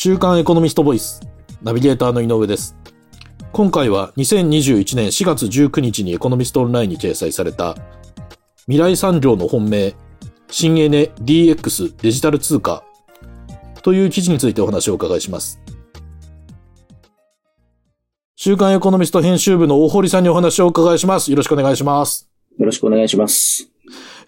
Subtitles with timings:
[0.00, 1.20] 週刊エコノミストボイス、
[1.60, 2.76] ナビゲーターの井上です。
[3.50, 7.74] 今回は2021年4月19日にエコノミストオンラインに掲載された、
[8.66, 9.96] 未来産業の本命、
[10.52, 12.84] 新エネ DX デジタル通貨
[13.82, 15.60] という記事についてお話をお伺いします。
[18.36, 21.32] 週刊エコノミスト編集部の大堀さんにお話をお伺いします。
[21.32, 22.30] よろしくお願いします。
[22.56, 23.68] よろしくお願いします。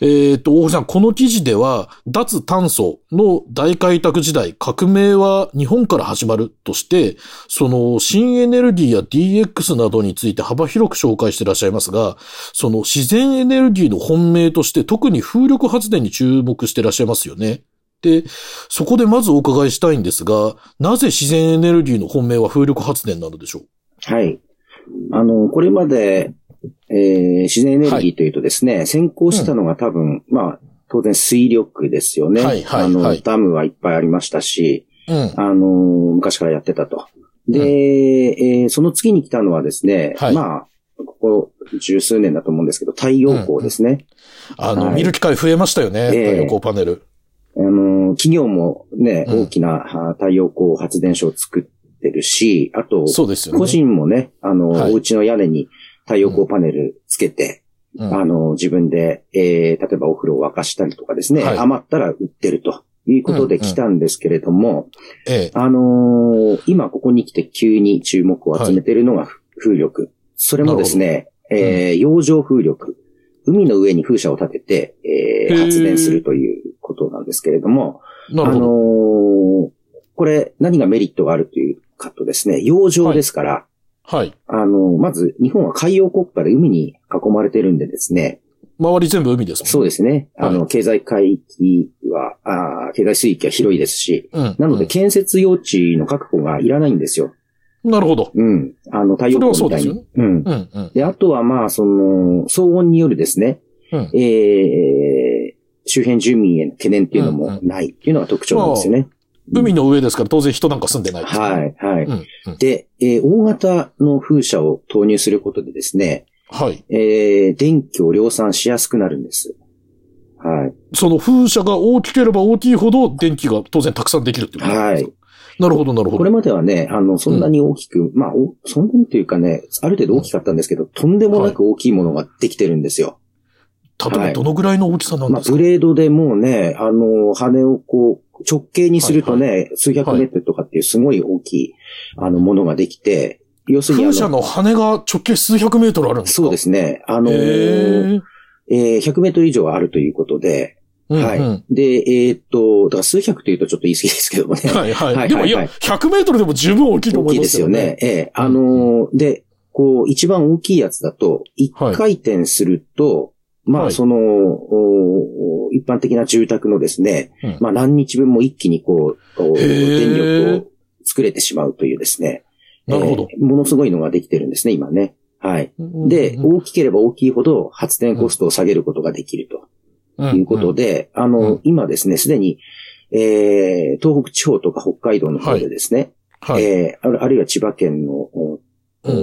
[0.00, 7.16] えっ、と、大堀さん、この記事では、脱炭素の大開拓時代、革命は日本から始まるとして、
[7.48, 12.16] その新エネルギーや DX などについて幅広く紹介していらっしゃいますが、
[12.52, 17.62] その自然エネルギーの本命として特に風力発電に注目していらっしゃいますよね。
[18.02, 18.24] で、
[18.70, 23.64] そこでまずお伺いしたいんですが、なぜ自然エネルギーの本命は風力発電なのでしょう？
[24.14, 24.40] はい。
[25.12, 26.32] あの、これまで、
[26.88, 32.42] えー自然エネルギーというとですね、先行したのが多分、まあ、当然水力ですよね。
[32.42, 35.32] はいはいあの、はいダムはいっぱいありましたし、うん。
[35.36, 35.66] あの、
[36.14, 37.06] 昔からやってたと。
[37.48, 44.06] で、えーその次に来たのはですね、はいまあ、ここ十数年だと思うんですけど、太陽光ですね。
[44.56, 46.10] あの、はい見る機会増えましたよね。
[46.12, 47.02] ええ太陽光パネル。
[47.56, 53.58] あの、企業もね、うん大きなあ太陽光発電所を作ってるし、あと、そうですよね。
[53.58, 55.68] 個人もね、あの、はいお家の屋根に
[56.10, 57.62] 太陽光パネルつけて、
[57.94, 64.88] うんあの、自分で、えー、例えばお風呂を沸かしたりとかですね、はい余ったら売ってるということで来たんですけれども、
[65.28, 65.50] ええ。
[65.54, 70.10] あのー今ここに来て急に注目を集めているのが風力。
[70.34, 72.96] それもですね、えー洋上風力。
[73.46, 78.66] 海の上に風車を立てて、えー発電するということなんですけれども、あの。
[78.66, 79.70] ー
[80.16, 83.69] これ何がメリットがあるというかとですね、洋上ですから、はい。
[84.46, 88.40] あの、まず、日本は海洋国家で海に囲まれてるんでですね、
[88.80, 90.30] 周り全部海ですもんそうですね。
[90.38, 94.56] あの、は経済海域は、あー経済水域は広いですし、うん。
[94.58, 97.32] なので、う建設用地の確保がいらないんですよ。
[97.86, 98.32] んなるほど。
[98.34, 98.72] うん。
[98.90, 100.06] あの、太陽光みたいそれはそうに。
[100.16, 100.24] うん。
[100.24, 100.90] うん、うん。
[100.94, 103.60] で、あとは、まあ、その、騒音によるですね、
[103.92, 109.08] うんえー、周辺住民への懸念っていうのもないっていうのが特徴なんですよね。
[109.52, 112.04] 海の上ですから当然人なんか住んでないですからはい、はい。
[112.04, 112.12] うん、
[112.46, 112.56] うん。
[112.58, 116.84] で、えー大型の風車を投入することでですね、はい。
[116.88, 119.54] えー、電気を量産しやすくなるんです。
[120.38, 120.74] はい。
[120.94, 125.12] その風車が大きければ大きいほど電気が当然たくさんできるっていうことなんですか？
[125.58, 126.36] なるほど、なるほこれど。
[126.36, 133.19] まではね、あの、そんなに大きく、まあ、おそんなにというかね、ある程度大きかったんですけど、とんでもなく大きいものができてるんですよ。
[134.08, 141.74] 例えばどのぐらいの大きさなんまあ、ですか、ブレードでもうね、あの、羽をこう、直径にするとね、数百メートルとかっていうすごい大きい、
[142.16, 146.42] あの、ものができて、要するにあ風車の羽が直径数百メートルあるんですか？
[146.44, 147.02] そうですすね。
[147.06, 148.20] あのえー
[148.70, 150.78] 100メートル以上あるということで、
[151.08, 151.38] うん、はい。
[151.38, 154.62] うんで、えーっと、だから数百というとちょっと言い過ぎですけどもね。
[154.72, 155.14] はい、はい。
[155.14, 157.96] はいでもいや、はい100メートルでも十分大きいと大きい思いまですすよねよね。。
[158.00, 163.32] ええあのーで、こう、一番大きいやつだと、一はい回転すると、
[163.64, 170.70] まあ、はいその、お一般的な住宅のですね、うんまあ、何日分も一気にこう、電力を
[171.04, 172.44] 作れてしまうというですね。
[172.86, 173.28] なるほど。
[173.30, 175.14] えーものすごいのができてるんですね、今ね。
[175.38, 175.72] はい。
[175.78, 179.68] で、うん大きければ大きいほど発電コストを下げることができると。
[180.18, 182.58] うんいうことで、あの、うん今ですね、すでに、
[183.12, 186.64] えー、東北地方とか北海道の方でですね、はい。
[186.64, 188.28] えーあるあるいは千葉県の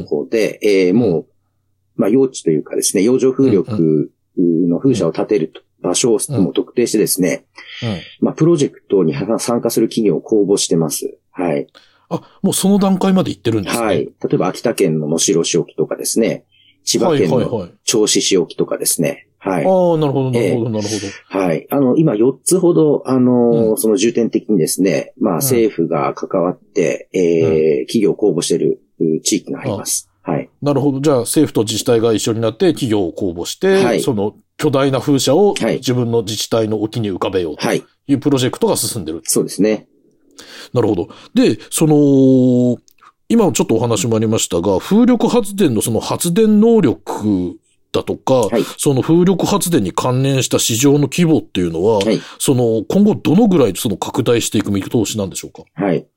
[0.05, 1.27] 方で、えーもう、
[1.95, 4.11] まあ、用地というかですね、洋上風力
[4.41, 7.45] の風車を建てる場所をうんもう特定してですね、
[7.83, 11.17] うんまあ、プロジェクトに参加する企業を公募してます。
[11.31, 11.67] はい。
[12.09, 13.85] あ、もうその段階まで行ってるんですね。
[13.85, 14.05] はい。
[14.05, 16.45] 例えば、秋田県の能代市沖とかですね、
[16.83, 17.71] 千葉県のはいはいはい。
[17.85, 19.65] 銚子市沖とかですね、はい。
[19.65, 20.89] ああ、なるほど、なるほど、なるほ
[21.35, 21.39] ど。
[21.39, 21.67] はい。
[21.69, 30.09] あの、今4つほど、あの、うんその重点的にですね、まあ政府が関わって、えー企業を公募しているう地域があります。
[30.29, 30.49] はい。
[30.61, 30.99] なるほど。
[30.99, 37.83] じゃあ政府と自治体が一緒になって企業を公募して、はいその巨大な風車をはい自分の自治体の沖に浮かべようとはい。
[38.07, 39.21] いうプロジェクトが進んでる。
[39.23, 39.87] そうですね。
[40.73, 41.09] なるほど。
[41.33, 42.77] で、その、
[43.29, 47.59] 今ちょっとお話もありましたが、風力発電のその発電能力
[47.91, 48.63] だとか、はい。
[48.77, 52.19] その風力発電に関連した市場の規模っていうのは、はい。
[52.39, 55.63] その今後どのぐらいその拡大していく見通しなんでしょうか？
[55.73, 56.07] はい。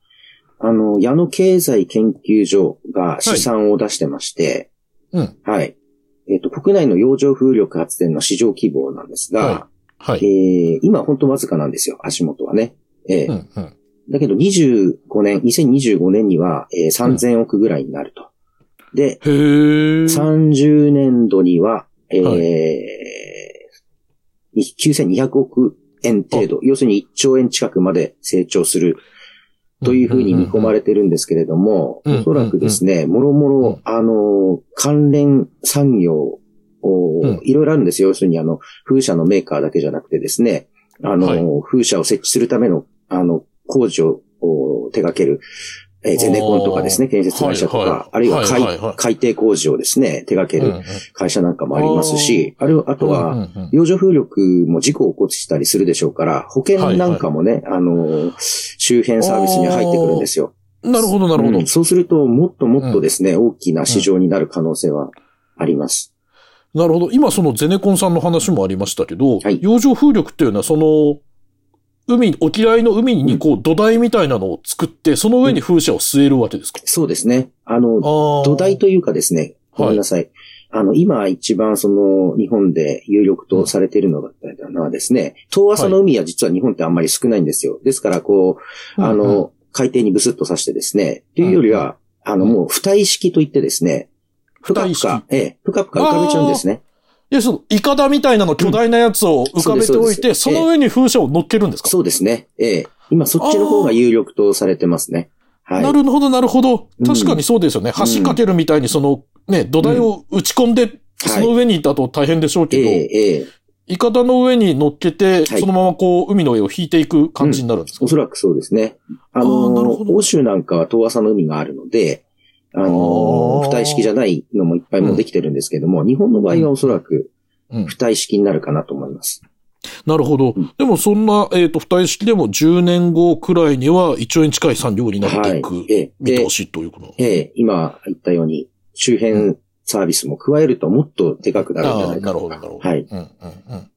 [0.63, 4.71] あの、矢野経済研究所が試算を出してまして、
[5.11, 5.37] うん。
[5.43, 5.75] はい。
[6.29, 9.67] えっ、と、国内の洋上風力発電の市場規模なんですが、
[9.97, 10.25] はい。
[10.25, 12.75] えー今本当わずかなんですよ、足元はね。
[13.09, 13.73] えーうん、うん。
[14.09, 18.29] だけど25年、2025年には、えー3000億ぐらいになると。
[18.93, 20.03] で、へー。
[20.05, 22.35] 30年度には、えーは
[24.57, 28.97] 9200億円程度、要するに1兆円近くまで成長する
[29.83, 32.19] というふうに見込まれてるんですけれども、うん。
[32.19, 36.39] おそらくですね、もろもろ、あの、関連産業を
[37.23, 37.39] うん。
[37.43, 38.09] いろいろあるんですよ。
[38.09, 40.67] 要するに、あの、風車のメーカーだけじゃなくてですね、
[41.03, 41.63] あの、はい。
[41.63, 45.39] 風車を設置するための、あの、工事をお手掛ける、
[46.03, 48.09] えーゼネコンとかですね、建設会社とか、はいはい。
[48.11, 50.81] あるいは海,、はい海底工事をですね、手掛ける
[51.13, 53.69] 会社なんかもありますし、あるいは、あとは、うんうんうん。
[53.71, 60.53] 洋上風力も事故を起こしたりするでしょうから、保険なんかもね、あの、周辺サービスに入ってくるんですよ。
[60.83, 61.59] なるほど、なるほど。
[61.59, 61.67] うん。
[61.67, 65.11] そうすると、もっともっとですね、大きな市場になる可能性は
[65.55, 66.15] あります。
[66.73, 67.11] なるほど。
[67.11, 69.59] 今そのゼネコンさんの話もありましたけど、はい。
[69.61, 71.19] 洋上風力っていうのはその、
[72.07, 77.49] 海、沖合の海にこう土台みたいなのを作って、その上に風車を据えるわけですか、そうですね。
[77.65, 78.43] あの、あー。
[78.43, 80.29] 土台というかですね、ごめんなさい。
[80.71, 84.21] あの、今一番その、日本で有力とされているの
[84.81, 87.79] はですね、遠浅の海は実は日本ってあんまり少ないんですよ。
[87.83, 88.57] ですから、こ
[88.97, 94.09] う、あうんうんの、海底にブスッと刺してですね、というよりは、あの、もう、浮体式といってですね、
[94.63, 96.81] ぷかぷか、ええ、ぷかぷか浮かべちゃうんですね。
[97.31, 102.49] いや、その、イカダみたいなの巨大なやつを浮かべておいて、そうですそその上に風車を乗っけるんですか、そうですね。
[102.57, 105.29] ええ、今そっちの方が有力とされてますね。
[105.63, 105.83] はい。
[105.83, 106.89] なるほど、なるほど。
[106.99, 107.03] う。
[107.03, 107.05] ん。
[107.05, 107.93] 確かにそうですよね。
[107.95, 113.47] 橋かけるみたいにその、ね、土台を打ち込んで、その上にだと大変でしょうけど、ええ、ええ、
[113.87, 115.45] イカダの上に乗っけて、はい。
[115.45, 118.97] そのままこう、海の上を引いていく感じになるんですか、おそらくそうですね。
[119.31, 120.15] あのほ、ど。
[120.15, 122.23] 欧州なんかは遠浅の海があるので、
[122.73, 127.29] あのあー、浮体式じゃないのもいっぱいもうできてるんですけども、日本の場合はおそらく
[127.69, 129.41] うん浮体式になるかなと思います。
[130.05, 130.71] なるほどうん。
[130.77, 135.85] でもそんな、えっ、と、付帯式でも10年後くらいには1兆円近い産業になっていく
[136.19, 137.15] 見通、しということ。
[137.17, 142.79] ええ、今言ったように、周辺サービスも加えるともっとでかくなるんじゃないかなるほど、なるほど。
[142.79, 143.01] はい。
[143.01, 143.91] うん、うん、うん。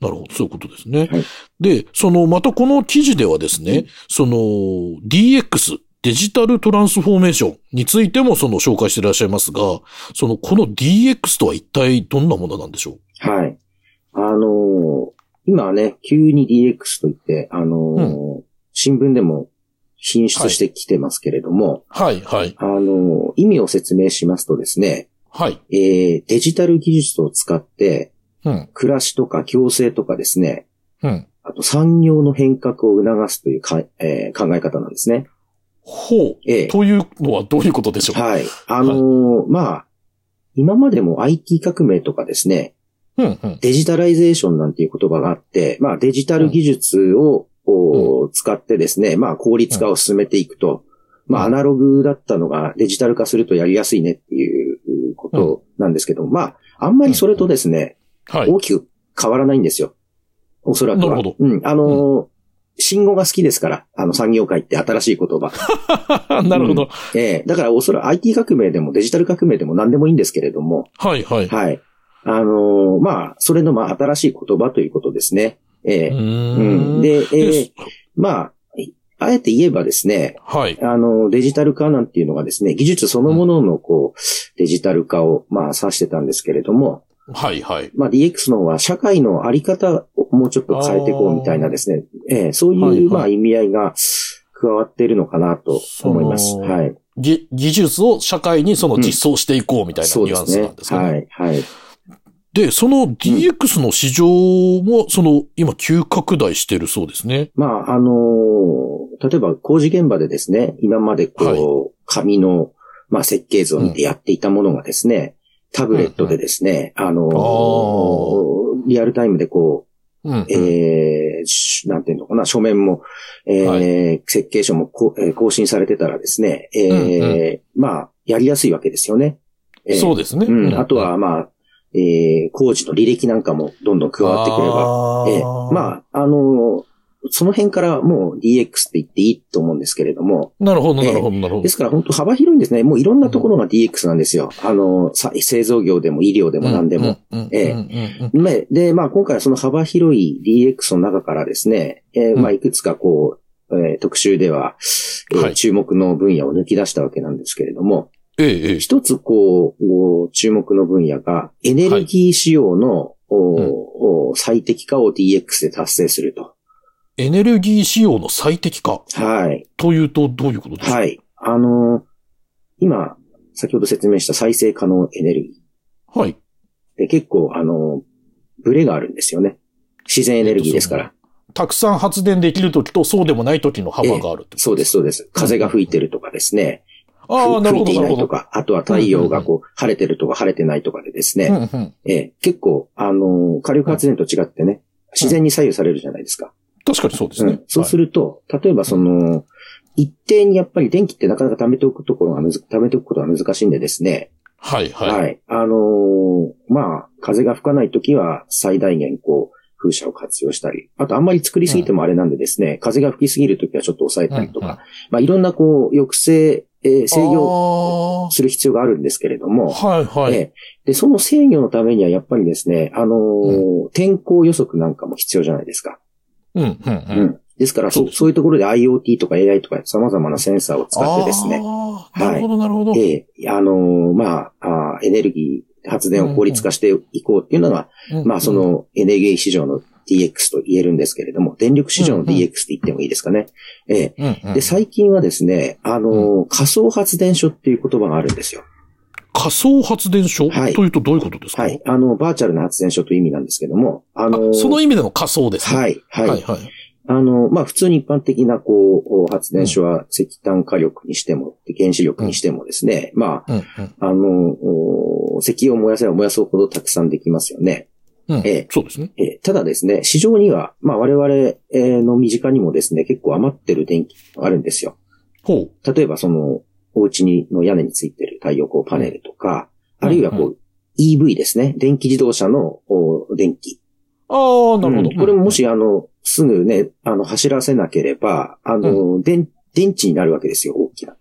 [0.00, 1.08] なるほど、そういうことですね。
[1.10, 1.24] はい
[1.58, 4.36] で、その、またこの記事ではですね、その、
[5.08, 9.58] DX、デジタルトランスフォーメーションについてもその紹介していらっしゃいますが、
[10.14, 13.28] その、この DX とは一体どんなものなんでしょう？
[13.28, 13.58] はい。
[14.12, 15.10] あのー
[15.46, 18.42] 今はね、急に DX といって、あのー
[18.72, 19.48] 新聞でも
[19.96, 25.60] 進出してきてますけれども、はい、はい、あのー意味を説明しますとですね、はい。
[25.72, 28.12] えーデジタル技術を使って、
[28.44, 30.68] うん、暮らしとか共生とかですね、
[31.02, 31.26] うん。
[31.42, 35.26] あと産業の変革を促すというか、えー考え方なんですね。
[35.88, 36.38] ほう。
[36.48, 38.20] ええというのはどういうことでしょう？
[38.20, 38.44] はい。
[38.66, 39.86] あのーまあ、
[40.56, 42.74] 今までも IT 革命とかですね、
[43.16, 43.58] うん、うん。
[43.60, 50.84] digitalization なんていう言葉があって、まあデジタル技術を、お使ってですね、まあ効率化を進めていくと、
[51.26, 58.50] まあアナログだったのがデジタル化するとやりやすいねっていうことなんですけども、まあ、あんまりそれとですね、はい。
[58.50, 58.88] 大きく
[59.20, 59.94] 変わらないんですよ。
[60.62, 61.10] おそらくは。
[61.10, 61.60] なるほどうん。
[61.64, 62.35] あのー
[62.78, 65.52] 信号が好きですから、あの産業界って新しい言葉。
[66.42, 66.88] なるほど。
[67.14, 71.48] ええだからおそらく IT 革命でもデジタル革命でも何でもいいんですけれども、はい、はい。
[71.48, 71.80] はい。
[72.24, 75.58] あのーまあ、それのまあ新しい言葉ということですね。
[75.84, 76.98] ええうーうん。
[76.98, 77.00] ん。
[77.00, 77.72] で、えでえ
[78.16, 78.52] まあ、
[79.18, 80.78] あえて言えばですね、はい。
[80.82, 87.90] あの、デジタル化なんていうのがですね、技術そのもののこう、デジタル化をまあ指してたんですけれども、はい、はい。
[87.94, 93.94] まあ DX の方は社会のあり方をもうちょっと変えていこうみたいなですね、ええそういう、はいはいまあ意味合いが
[94.52, 96.50] 加わっているのかなと思います。
[96.50, 96.94] そのはい。
[97.18, 101.26] ぎ技術を社会にその実装していこうみたいなニュアンスなんですかね。
[101.30, 101.64] はい、はい。
[102.52, 107.50] で、その DX の市場も、その、今急拡大してるそうですね。
[107.54, 108.76] まあ、あのー
[109.18, 112.70] 例えば工事現場でですね、今までこう、はい紙の、
[113.08, 115.34] まあ、設計図を見てやっていたものがですね、
[115.72, 118.56] タブレットでですね、あのー
[118.86, 119.86] リアルタイムでこ
[120.24, 120.40] うん、うん。
[120.42, 123.02] う、えーしなんていうのかな、書面も、
[123.46, 129.38] えーは設計書もこ、えー更新されてたらですね、えーうんまあ、やりやすいわけですよね。
[129.84, 130.46] えーそうですね。
[130.46, 131.48] うん、あとは、まあ、
[131.94, 136.84] えー工事の履歴なんかもどんどん加わってくれば、ええまあ、あの
[137.30, 141.68] その辺からもう DX って言っていいと思うんですけれども、なるほど、なるほど、なるほどで。
[141.68, 142.82] すから本当幅広いんですね。
[142.82, 144.50] もういろんなところが DX なんですよ。
[144.62, 147.18] あの、さ製造業でも医療でも何でも。
[148.70, 153.38] で、まあ今回はその幅広い DX の中からですね、えーうんまあいくつかこ
[153.70, 154.76] う、えー特集では、
[155.32, 158.78] えーはい注目の分野を抜き出したわけなんですけれども、ええ、ええ。
[158.78, 166.55] 一つこう、注目の分野がエネルギー使用の、おお最適化を DX で達成すると。
[167.18, 169.66] エネルギー使用の最適化はい。
[169.76, 170.96] というとどういうことですか？
[170.96, 171.18] はい。
[171.36, 172.02] あのー
[172.78, 173.16] 今、
[173.54, 175.62] 先ほど説明した再生可能エネルギ
[176.14, 176.32] はい。
[176.32, 176.36] ー
[176.98, 179.58] で結構、あのーブレがあるんですよね。
[180.06, 181.12] 自然エネルギーですから。
[181.54, 185.30] たくさん発電できるときとそうでもないときの幅があるってことそうです、そうです。
[185.32, 186.84] 風が吹いてるとかですね。
[187.28, 191.46] ああ、なるほど、吹いていないとか、あとは太陽がこう、晴れてるとか晴れてないとかでですね。
[191.46, 191.94] うんうん。
[192.04, 194.82] ええ結構、あのー火力発電と違ってね、
[195.12, 196.52] 自然に左右されるじゃないですか。
[196.86, 197.64] 確かにそうですねうん。
[197.66, 199.44] そうすると、例えばその、
[199.96, 204.30] 一定にやっぱり電気ってなかなか貯めておくところがむず、貯めておくことが難しいんでですね。
[204.58, 205.10] はい、はい。
[205.10, 205.40] はい。
[205.48, 214.78] あのーまあ、風が吹かないときは最大限こう、風車を活用したり、あとあんまり作りすぎてもあれなんでですね、風が吹きすぎるときはちょっと抑えたりとか、うんうん
[215.10, 220.34] まあいろんなこう、抑制、えー制御御する必要があるんですけれども、はい、はい。
[220.34, 220.52] ええ
[220.86, 225.98] で、その制御のためにはやっぱりですね、あのー天候予測なんかも必要じゃないですか。
[226.56, 227.20] うん、うん、ううん。
[227.26, 227.40] ん。
[227.58, 231.58] ですから、そそそういうところで IoT とか AI とか様々なセンサーを使ってですね、
[232.18, 232.94] なるほど、なるほど。
[232.96, 243.46] ええあのーまああーエネルギー、発電を効率化していこうっていうのが、うんまあそ、のエネルギー市場の DX と言えるんですけれども、電力市場の DX って言ってもいいですかね。
[243.88, 248.64] ええうんうんで、最近はですね、あのー仮想発電所っていう言葉があるんですよ。
[249.36, 250.48] 仮想発電所？
[250.48, 251.62] はいというとどういうことですか？
[251.62, 251.80] はい。
[251.84, 255.80] あの、バーチャルな発電所という意味なんですけども、あのーあその意味での仮想ですね。
[255.80, 256.28] はい、はい。
[256.28, 256.58] はい、はい。
[257.08, 263.62] あの、まあ、普通に一般的な、こう、発電所は石炭火力にしても、原子力にしてもですね、まうん、うん。
[263.62, 267.88] あ、あの、お石油を燃やせば燃やすほどたくさんできますよね。
[268.28, 269.12] うんええそうですね。
[269.18, 274.96] えーただですね、市場には、まあ、我々えーの身近にもですね、結構余ってる電気があるんですよ。
[275.44, 275.94] ほう。
[275.94, 276.62] 例えば、その、
[276.96, 279.68] お家にの屋根についてる太陽光パネルとか、
[280.00, 280.56] あるいはこうう、
[280.98, 281.74] EV ですね。
[281.76, 283.80] 電気自動車のお電気。
[284.28, 284.34] あ
[284.76, 285.10] あ、なるほど。
[285.10, 291.16] うんこれももし、あの、すぐね、あの、走らせなければ、あの、電、電池になるわけですよ、大きな。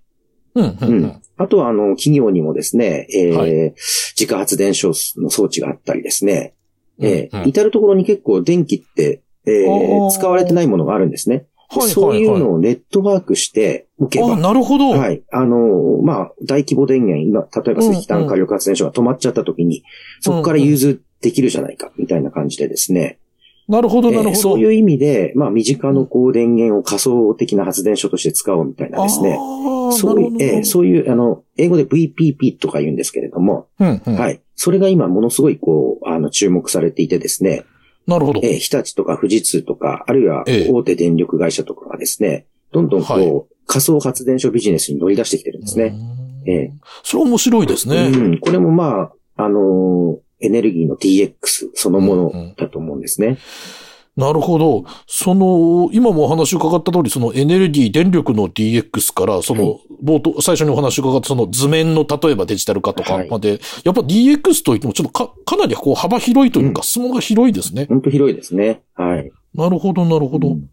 [0.55, 1.21] うん、うん、ううんん。
[1.35, 3.73] あとは、あの、企業にもですね、えーはい
[4.17, 6.53] 自家発電所の装置があったりですね、
[7.01, 11.47] えーうんうん至るところに結構電気って、えー使われてないものがあるんですね。
[11.69, 14.89] はい、そういうはいのをネットワークしておけば、あなるほど。
[14.89, 15.23] はい。
[15.31, 19.83] あの、まあ、大規模電源、今、例えば石炭火力発電所が止まっちゃった時に、
[20.19, 23.19] そこから融通できるじゃないか、みたいな感じでですね。
[23.67, 24.29] なるほど、なるほど。
[24.29, 29.37] えーそういう意味で、まあ、身近のこう電源を仮想的な発電所として使おうみたいなですね。
[29.91, 34.15] そういう、えーそういう、あの、英語で VPP とか言うんですけれども、うん、うん。
[34.15, 34.41] はい。
[34.55, 37.65] それが今ものすごいこう、あの、注目されていてですね、
[38.07, 38.41] なるほど。
[38.43, 45.85] えー日立とか富士通とか、あるいはええ大手電力会社とかがですね、どんどんこう、はい仮想発電所ビジネスに乗り出してきてるんですね。
[46.45, 46.49] うん。
[46.49, 48.11] ええそれ面白いですね。
[48.13, 48.37] うん。
[48.37, 53.39] これもまあ、あのーエネルギーの DX そのものだと思うんですね。
[54.15, 54.85] なるほど。
[55.07, 67.87] その、今もお話伺った通り、そのエネルギー、電力の DX から、そはの、冒頭、最初にお話伺ったその図面の例えばデジタル化とかはいまで、やっぱ DX といってもちょっとか、かなりこう幅広いというか、うん質問が広いですね。
[67.89, 68.81] 本当広いですね。
[68.93, 69.31] はい。
[69.53, 70.49] なるほど、なるほど。
[70.49, 70.69] うん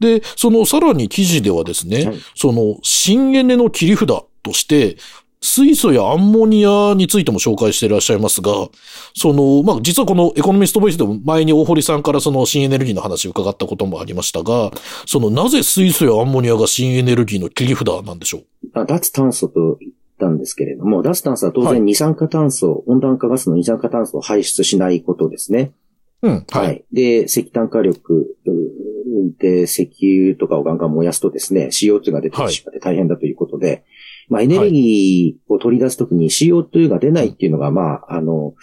[0.00, 4.08] で、そのさらに記事ではですね、はいその新エネの切り札
[4.42, 4.96] として、
[5.42, 8.52] 水素やアンモニアについても紹介していらっしゃいますが、
[9.14, 14.70] その、まあ、実はこのエコノミストボイスでも前に大堀さんからその新エネルギーの話を伺ったこともありましたが、
[15.06, 18.42] そのなぜ水素やアンモニアが新エネルギーの切り札なんでしょう？
[18.74, 25.72] あ脱炭素と言ったんですけれども、脱炭素は当はい然二酸化炭素、温暖化ガスの二酸化炭素を排出しないことですね。
[26.22, 26.46] うん。
[26.50, 26.84] はい。
[26.92, 28.50] で、石炭火力う
[29.38, 33.84] で石油とかをガンガン燃やすとですね、CO2 が出てしまって大変だということで、
[34.30, 38.54] まあエネルギーを取り出すときに CO2 が出ないっていうのが、まあ、あの、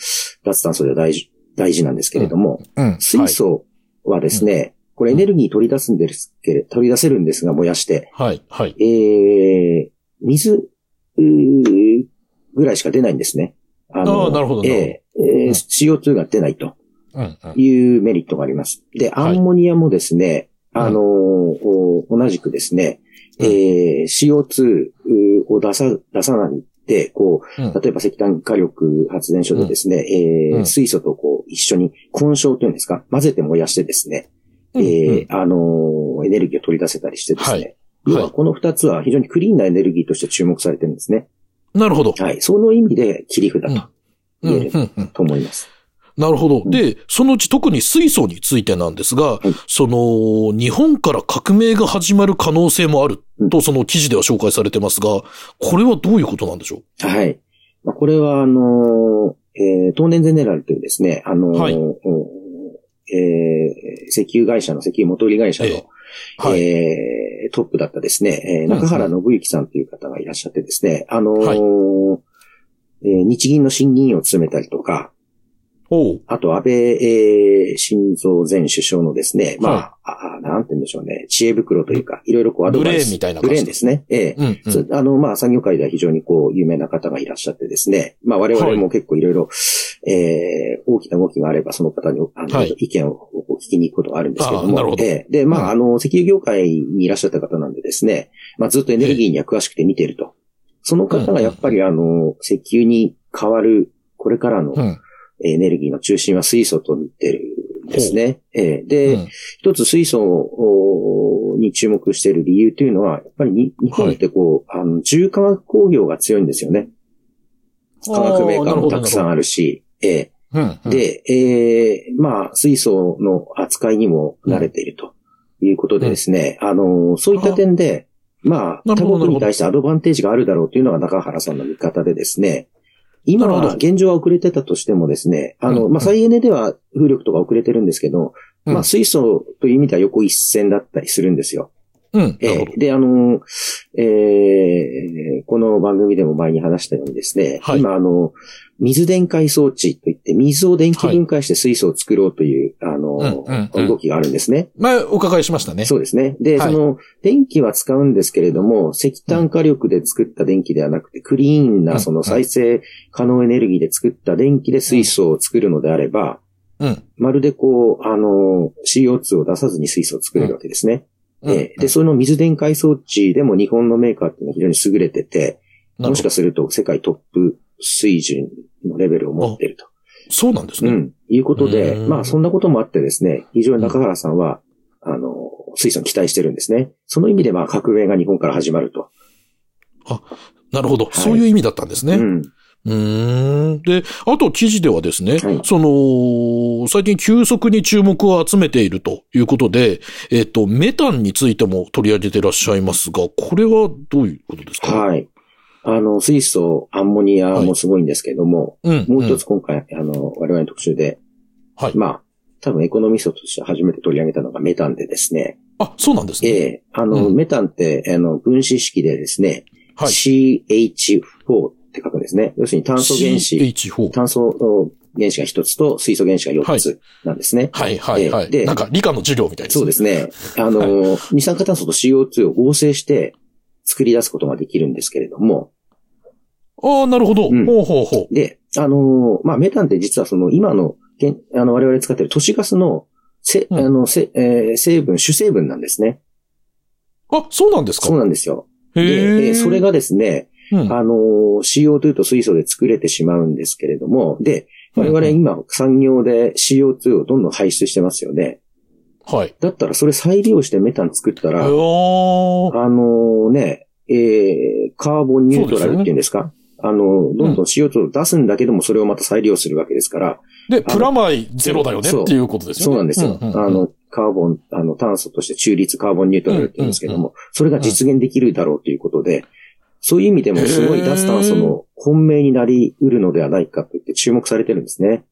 [0.43, 2.97] 脱炭素では大事、大事なんですけれども、うん。
[2.99, 3.65] 水素
[4.05, 8.41] はですね、これエネルギー取り出すんですけれ、取り出せるんですが燃やして、はい。
[8.49, 8.75] はい。
[8.81, 10.69] えー、水、
[11.17, 13.55] ぐらいしか出ないんですね。
[13.93, 16.75] あああなるほどなるほどえーえー CO2 が出ないと。
[17.55, 18.83] いうメリットがあります。
[18.93, 23.06] で、アはいンモニアもですね、うんあのーお同じくですね、うん
[23.39, 27.73] えー CO2 を出さ、出さないで、こう、うん。
[27.73, 30.65] 例えば石炭火力発電所でですね、えーうん。
[30.65, 34.29] 水素とこう、一緒に混焼というんですか、混ぜて燃やしてですね、
[34.73, 34.85] うん。
[34.85, 37.75] えーあのーエネルギーを取り出せたりしてですね、はい。
[38.07, 41.27] 要ははいこの二つは非常にクリーンなエネルギーとして注目されてるんですね。
[41.75, 42.11] なるほど。
[42.13, 42.41] はい。
[42.41, 43.83] その意味で切り札とうん。
[44.41, 44.71] 言える
[45.13, 45.69] と思います。
[46.17, 46.65] なるほど。
[46.65, 53.19] んで、そのうち特に水素についてなんですが、いその、日本から革命が始まる可能性もある
[53.51, 55.21] と、その記事では紹介されてますが、
[55.59, 57.39] これはどういうことなんでしょはい。
[57.83, 61.95] まあ、これは、あのーえー東年ゼネラルというですね、あのーはいうん
[63.13, 65.73] えー石油会社の、石油元売り会社の、え
[66.43, 66.61] うはい。
[66.61, 71.57] えートップだったですね、えーん中原信之さんという方がいらっしゃってですね、あのーはい
[73.03, 75.11] えー日銀の審議員を務めたりとか。
[76.27, 83.05] あと安倍、えー、晋三前首相のですね、まあ、はあなんて言うんでしょうね、知恵袋というか、いろいろこうアドバイス。
[83.05, 84.05] ブレーンみたいなブレーンですね。
[84.09, 84.93] ええうん、うん。
[84.93, 88.17] あの、まあ、産業界では非常にこう、有名な方がいらっしゃってですね。
[88.23, 89.49] まあ、我々も結構いろいろ、
[90.05, 93.29] えー大きな動きがあれば、その方に、あの、はい意見を
[93.59, 94.69] 聞きに行くことがあるんですけれども。
[94.69, 100.33] あーなるほどええで、まあ、うんあの、石油業界にいらっしゃった方なんでですね、まあ、ずっとエネルギーには詳しくて見ていると。
[100.83, 104.97] その方がやっぱりあの、石油に変わる、これからのうん。
[105.43, 107.41] エネルギーの中心は水素と見てる
[107.85, 108.41] んですね。
[108.53, 108.81] ええ。
[108.81, 109.27] うで、ん。
[109.59, 116.89] 一つ水素おに注目している理由というのは、やっぱりに日本ってこう、あの、重化学工業が強いんですよね。
[118.05, 120.31] 化学メーカーもたくさんあるし、ええ。
[120.53, 125.13] うんうん、で、ええまあ、水素の扱いにも慣れていると
[125.61, 128.07] いうことでですね、あの、そういった点で、
[128.43, 132.69] まあ、他国に対してアドバンテージがあるだろうというのが中原さんの見方でですね、
[133.27, 135.91] 今は現状は遅れてたとしてもですね、あの、うん。
[135.91, 138.33] まあ、再エネでは風力とか遅れてるんですけど、
[138.65, 138.73] うん。
[138.73, 141.71] まあ、水素という意味では横一線だったりするんですよ。
[142.17, 142.37] うん。
[142.41, 142.79] えー。
[142.79, 143.41] で、あの、
[143.95, 148.33] えーこの番組でも前に話したようにですね、はい今、あの、
[148.79, 154.69] 水電解装置といって、水を電気分解して水素を作ろうという、あの、うんうんうん動きがあるんですね。
[154.77, 155.85] 前お伺いしましたね。
[155.85, 156.35] そうですね。
[156.41, 162.81] で、はいその、電気は使うんですけれども、石炭火力で作った電気ではなくて、クリーンうんな、その再生
[163.11, 166.39] 可能エネルギーで作った電気で水素を作るのであれば、
[166.79, 167.03] うん。
[167.17, 171.05] まるでこう、あの、CO2 を出さずに水素を作れるわけですね。
[171.41, 175.59] うんえーで、その水電解装置でも日本のメーカーっていうのは非常に優れてて、
[175.97, 178.49] もしかすすると世界トップ水準
[178.85, 179.85] のレベルを持っていると。
[180.29, 180.91] そうなんですね。
[180.91, 181.11] うん。
[181.29, 184.61] いうことで、うんまあそんなこともあってですね、非常に中原さんは、
[185.01, 186.91] あの、水素に期待してるんですね。
[187.05, 189.09] その意味でまあ革命が日本から始まると。
[190.71, 192.15] なるほど、いそういう意味だったんですね。
[192.15, 192.41] うん。
[192.85, 193.81] うーん。
[193.81, 199.99] で、あと記事ではですね、はいその、最近急速に注目を集めているということで、
[200.31, 204.91] えっ、と、メタンについても取り上げていらっしゃいますが、これはどういうことですか？
[204.93, 205.27] はい。
[205.83, 209.05] あの、水素、アンモニアもすごいんですけども、うん。
[209.07, 211.17] もう一つ今回、あの、我々の特集で、
[211.77, 212.21] はいまあ、
[212.59, 216.49] 多分エコノミストとして初めて取り上げたのがメタンでですね、あ、そうなんですね。
[216.49, 219.63] ええあの、うんメタンって、あの、分子式でですね、
[219.95, 220.07] はい。
[220.09, 222.53] CH4 って書くんですね。
[222.57, 224.09] 要するに炭素原子、CH4。
[224.11, 227.69] 炭素原子が一つと水素原子が四つなんですね。
[227.73, 228.45] はいはいはい。
[228.45, 229.79] ええでなんか理科の授業みたいですね。
[229.79, 230.29] そうですね。
[230.57, 233.33] あの、二酸化炭素と CO2 を合成して
[233.83, 235.71] 作り出すことができるんですけれども、
[236.83, 237.49] ああ、なるほど。
[237.49, 238.33] うんほうほうほう。
[238.33, 240.95] で、あの、まあ、メタンって実はその今の、
[241.55, 243.07] あの、我々使っている都市ガスの、
[243.41, 246.19] せ、うんあの、せ、えー成分、主成分なんですね。
[247.29, 248.07] あ、そうなんですか？
[248.07, 248.67] そうなんですよ。
[248.95, 249.47] え。
[249.47, 251.13] えーそれがですね、うん、あの、
[251.63, 258.59] CO2 と水素で作れてしまうんですけれども、で、我々今産業で CO2 をどんどん排出してますよね。
[259.25, 259.53] はい。
[259.59, 266.51] だったらそれ再利用してメタン作ったら、あのね、えー、カーボンニュートラルっていうんですか？
[266.79, 272.91] あの、どんどん CO2 を出すんだけども、それをまた再利用するわけですから、で、プラマイゼロだよねっていうことですよね。
[272.91, 273.37] そうなんですよ。
[273.41, 273.59] ううんうん。
[273.59, 279.45] あの、カーボン、あの、炭素として中立カーボンニュートラルって言うんですけども、それが実現できるだろうということで、
[279.99, 285.25] そういう意味でもすごい脱炭素の本命になり得るのではないかと言って注目されてるんですね。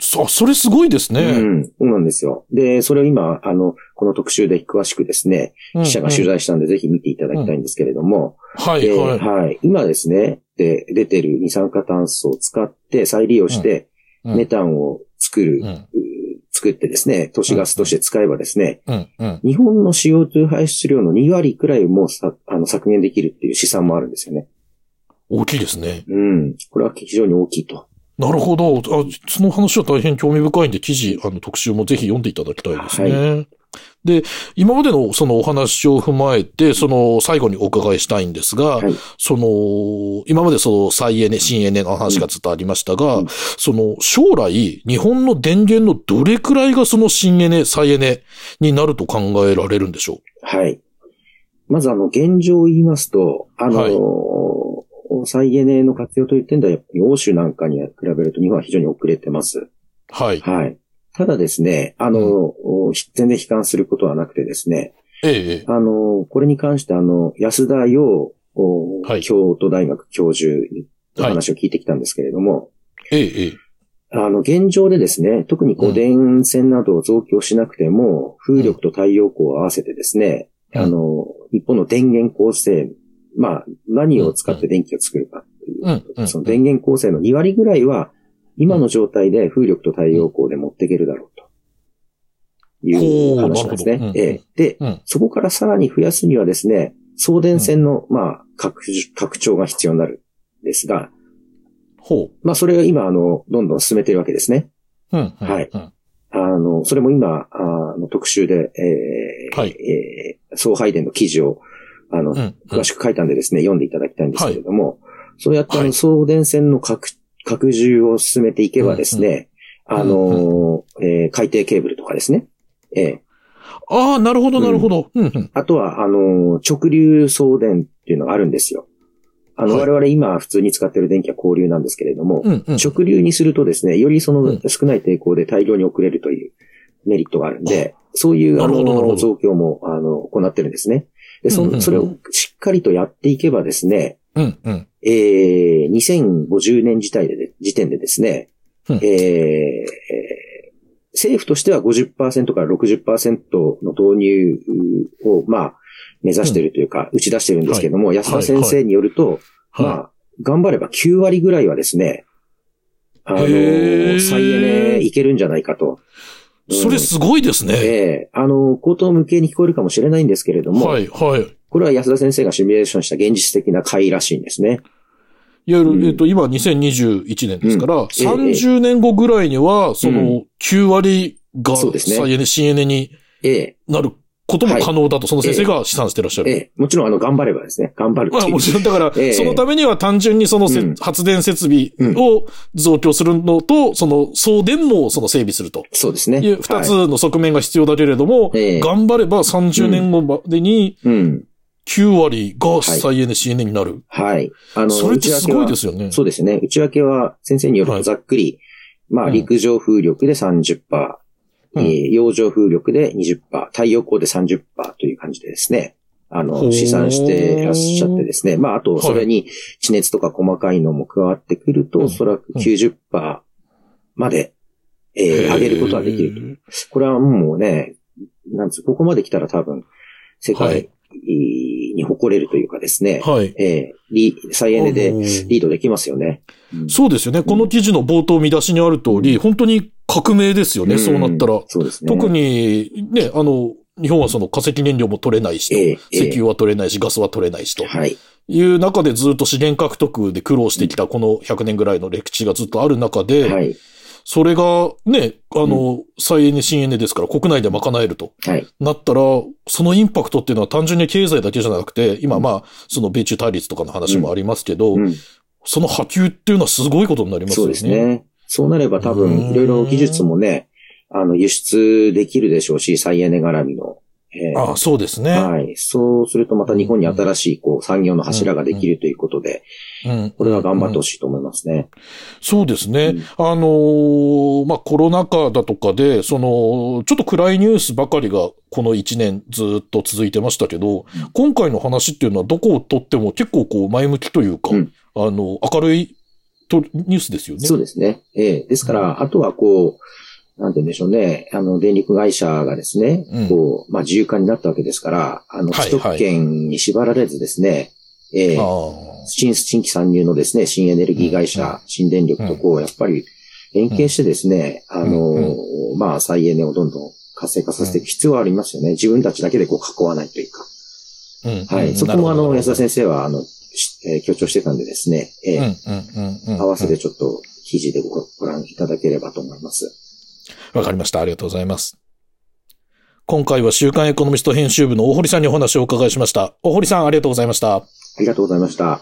[0.00, 1.38] そ、それすごいですうね。
[1.40, 1.64] ん。
[1.66, 2.46] そうなんですよ。
[2.52, 9.18] で、それを今、あの、この特集で詳しくですね、記者が取材したんで、ぜひ見ていただきたいんですけれども、ではいはい。
[9.18, 9.58] はい。
[9.62, 15.88] 今ですね、で、出てる二酸化炭素を使って再利用して、うんメタンを作る、うんう
[16.64, 19.40] 作ってですね、都市ガスとして使えばですね、うんうん。
[19.44, 24.46] 日本の CO2 排出量の2割くらいもさあの削減できるっていう試算もあるんですよね。
[25.28, 26.04] 大きいですね。
[26.08, 26.54] うん。
[26.70, 27.86] これは非常に大きいと。
[28.16, 28.78] なるほど。
[28.78, 33.46] あその話は大変興味深いんで、記事、あの、特集もぜひ読んでいただきたいですね。
[34.04, 34.22] で、
[34.54, 48.22] 今までのそのお話を踏まえて、その最後にお伺いしたいんですが、はいその、今までその再エネ、新エネの話がずっとありましたが、うんその将来、日本の電源のどれくらいがその新エネ、再エネ
[48.60, 50.80] になると考えられるんでしょはい。
[51.68, 54.84] まずあの、現状を言いますと、あの、
[55.26, 59.60] 再エネの活用という点では、やっぱり欧州なんかに比べると日本は非常に遅れてます。
[59.60, 59.70] う
[60.10, 60.40] はい。
[60.40, 60.76] はい。
[61.14, 62.54] ただですね、あの、
[63.14, 69.20] 全然悲観することはなくてですね、ええええ、あの、これに関してあの、安田洋、おはい。
[69.20, 70.86] 京都大学教授に
[71.18, 72.70] お話を聞いてきたんですけれども、
[73.10, 73.52] ええ、ええ。
[74.16, 75.94] あの、現状でですね、特にこううん。
[75.94, 80.82] 電線などを増強しなくても、風力と太陽光を合わせてですね、うん。
[80.82, 82.90] あの、日本の電源構成、
[83.36, 86.28] まあ、何を使って電気を作るかっていう、うん、うん。
[86.28, 88.12] その電源構成の2割ぐらいは、
[88.56, 91.44] 今の状態で風力と太陽光で持っていけるだろうと。
[92.86, 93.96] いう話なんですね。
[93.96, 95.00] ほうなるほどええで、うん。
[95.04, 98.82] そこからさらに増やすにはですね、送電線の、まあ、拡
[99.14, 100.22] 拡張が必要になる
[100.62, 101.10] んですが、
[101.98, 104.68] ほまあ、それを今、あの、どんどん進めてるわけですね。
[105.12, 105.18] う。
[105.18, 105.34] うん。
[105.40, 105.90] うんはいうん
[106.36, 111.60] あの、それも今、あの、特集で、えーはいえー送配電の記事を、
[112.10, 112.54] あの、うん。
[112.68, 114.98] 詳しく書いたんでですね、読んでいただきたいんですけれども、
[115.38, 117.08] そうやってあのはい送電線の拡
[117.44, 122.46] 拡充を進めていけばですね、んうんあの、えー海底ケーブルとかですね、
[122.96, 123.24] えー
[123.88, 125.10] ああ、なるほど、なるほど。
[125.14, 125.26] うん。
[125.26, 125.50] うん。
[125.52, 128.86] あとは、あの、直流送電っていうのがあるんですよ。
[129.56, 132.64] あの、はい我々今普通に使ってる電気は交流なんですけれども、うん。
[132.66, 132.76] うん。
[132.76, 136.52] 直流にするとですね、よりそうのん少ない抵抗で大量に送れるという
[137.04, 141.06] メリットがあるんで、そういう、あの、増強も、あの、行ってるんですね。
[141.42, 144.58] で、そうんうんうんそれをしっかりとやっていけばですね、うん。
[144.64, 144.88] うん。
[145.02, 148.48] えー、2050年時点でで、時点でですね、
[148.88, 150.64] うんえーえー
[151.14, 154.58] 政府としては50%から60%の導入
[155.24, 155.74] を、まあ、
[156.22, 159.38] 目指しているというか、打ち出しているんですけども、安田先生によると、
[159.78, 160.10] まはあ、
[160.42, 162.24] 頑張れば9割ぐらいはですね、
[163.24, 163.38] あの
[164.20, 166.00] 再エネいけるんじゃないかと。
[166.68, 166.74] い。
[166.74, 167.74] それすごいですね。
[167.74, 167.86] え
[168.26, 171.56] えあの、口頭無形に聞こえるかもしれないんですけれども、はい、はい。
[171.74, 174.78] これは安田先生がシミュレーションした現実的な回らしいんですね。
[175.66, 176.00] いわゆうん。
[176.00, 178.02] る、えっと、今2021年ですから、うん。
[178.04, 178.26] ええ。
[178.28, 182.16] 30年後ぐらいには、そうのん、9割がそうですね。
[182.16, 183.10] 再エネ、新エネに
[183.42, 183.76] ええ。
[183.88, 184.12] なる
[184.46, 186.50] ことも可能だと、その先生が試算してらっしゃる。
[186.52, 186.72] ええ。
[186.76, 189.32] もちろんあの、頑張ればですね、頑張るまあもちろん、だから、ええ。
[189.32, 190.94] そのためには単純にそのせ、うん。
[190.94, 195.82] 発電設備を増強するのと、その送電もその整備すると。
[195.90, 196.38] そうですね。
[196.38, 198.80] いう二つはいの側面が必要だけれども、ええ。
[198.80, 201.44] 頑張れば30年後までにうん。
[201.86, 204.02] 9割が再エネ、新エネになる。
[204.08, 204.50] はい。
[204.74, 205.92] あの、それってすごいですよ。
[205.92, 206.12] よね。
[206.12, 206.58] そうですね。
[206.62, 208.58] 内訳は先生によるとはいざっくり、
[209.10, 210.80] まあ、うん陸上風力で30%、
[211.74, 214.62] うんえー洋上風力で20%、太陽光で30%
[214.98, 215.96] という感じでですね、
[216.30, 218.56] あほの、う試算していらっしゃってですね。
[218.56, 219.48] まあ、あと、それに
[219.80, 222.94] 地熱とか細かいのも加わってくると、うんおそらく90%
[224.14, 224.54] まで、
[225.14, 226.40] えー上げることはできると。
[226.40, 226.60] る。
[226.90, 227.96] これはもうね、
[228.52, 229.84] なんつう、ここまで来たら多分、
[230.40, 230.90] 世はい界
[231.94, 233.54] に誇れるというかですね、はい。
[233.58, 236.42] えーリ再エネであのーリードできますよね。
[236.72, 237.42] うんそうですよね。
[237.42, 241.62] この記事の冒頭見出しにある通り、本当に革命ですよね、そうなったら。
[241.68, 242.08] そうですね。
[242.08, 248.16] 特に、ね、あの、日本はその化石燃料も取れないしと、ええええ石油は取れないし、ガスは取れないしとはい。
[248.46, 253.76] いう中でずっと資源獲得で苦労してきたこの100年ぐらいの歴史がずっとある中で、はい。
[254.24, 258.66] それがね、あの、再エネ、新エネですから国内で賄えるとはい。
[258.80, 259.20] なったら、
[259.68, 265.14] そのインパクトっていうのは単純に経済だけじゃなくて、今まあ、その米中対立とかの話もありますけど、うん。
[265.66, 267.74] その波及っていうのはすごいことになりますよね。
[267.74, 268.24] そうですね。
[268.46, 270.68] そうなれば多う分、んいろいろ技術もね、
[271.10, 273.98] あの、輸出できるでしょうし、再エネ絡みの。
[274.36, 275.30] えーああ、そうですね。
[275.30, 275.76] はい。
[275.76, 279.62] そうするとまた日本に新しい、こう、産業の柱ができるということで、
[280.06, 281.88] うんこれは頑張ってほしいと思いますね。
[282.40, 283.06] そうですね。
[283.06, 296.16] うんあのーまあ、コロナ禍だとかで、その、ちょっと暗いニュースばかりがこの1年ずっと続いてましたけど、今回の話っていうのはどこをとっても結構こう前向きというか、うんあの、明るい
[296.68, 297.66] とニュースですよね。
[297.66, 298.22] そうですね。
[298.36, 299.98] ええですから、あとはこう、
[300.58, 301.48] なんて言うんでしょうね。
[301.52, 307.90] あの、電力会社がですね、うんこう、まあ、自由化になったわけですから、あの、はい既得権に縛られずですね、
[308.32, 313.24] ええああ新、新規参入のですね、新エネルギー会社、うん新電力とこう、やっぱり
[313.72, 318.92] 連携してですね、あの、うんまあ、再エネをどんどん活性化させていく必要はありますよね。
[318.92, 320.64] 自分たちだけでこう、囲わないというか。
[321.46, 321.88] うんはい。
[321.90, 330.03] うんそこもあの、安田先生は、あの、しえー強調してたんでですね、ええほどうんうんうんうん合わせてちょっと記事でごご覧いただければと思います。
[330.72, 331.20] わかりました。
[331.20, 331.98] ありがとうございます。
[333.26, 336.54] 今回は週刊エコノミスト編集部の大堀さんにお話をお伺いしました。
[336.62, 337.76] 大堀さん、ありがとうございました。
[337.76, 337.82] あ
[338.20, 339.00] りがとうございました。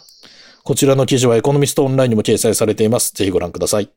[0.62, 3.12] こちらの記事はエコノミストオンラインにも掲載されています。
[3.14, 3.90] ぜひご覧ください。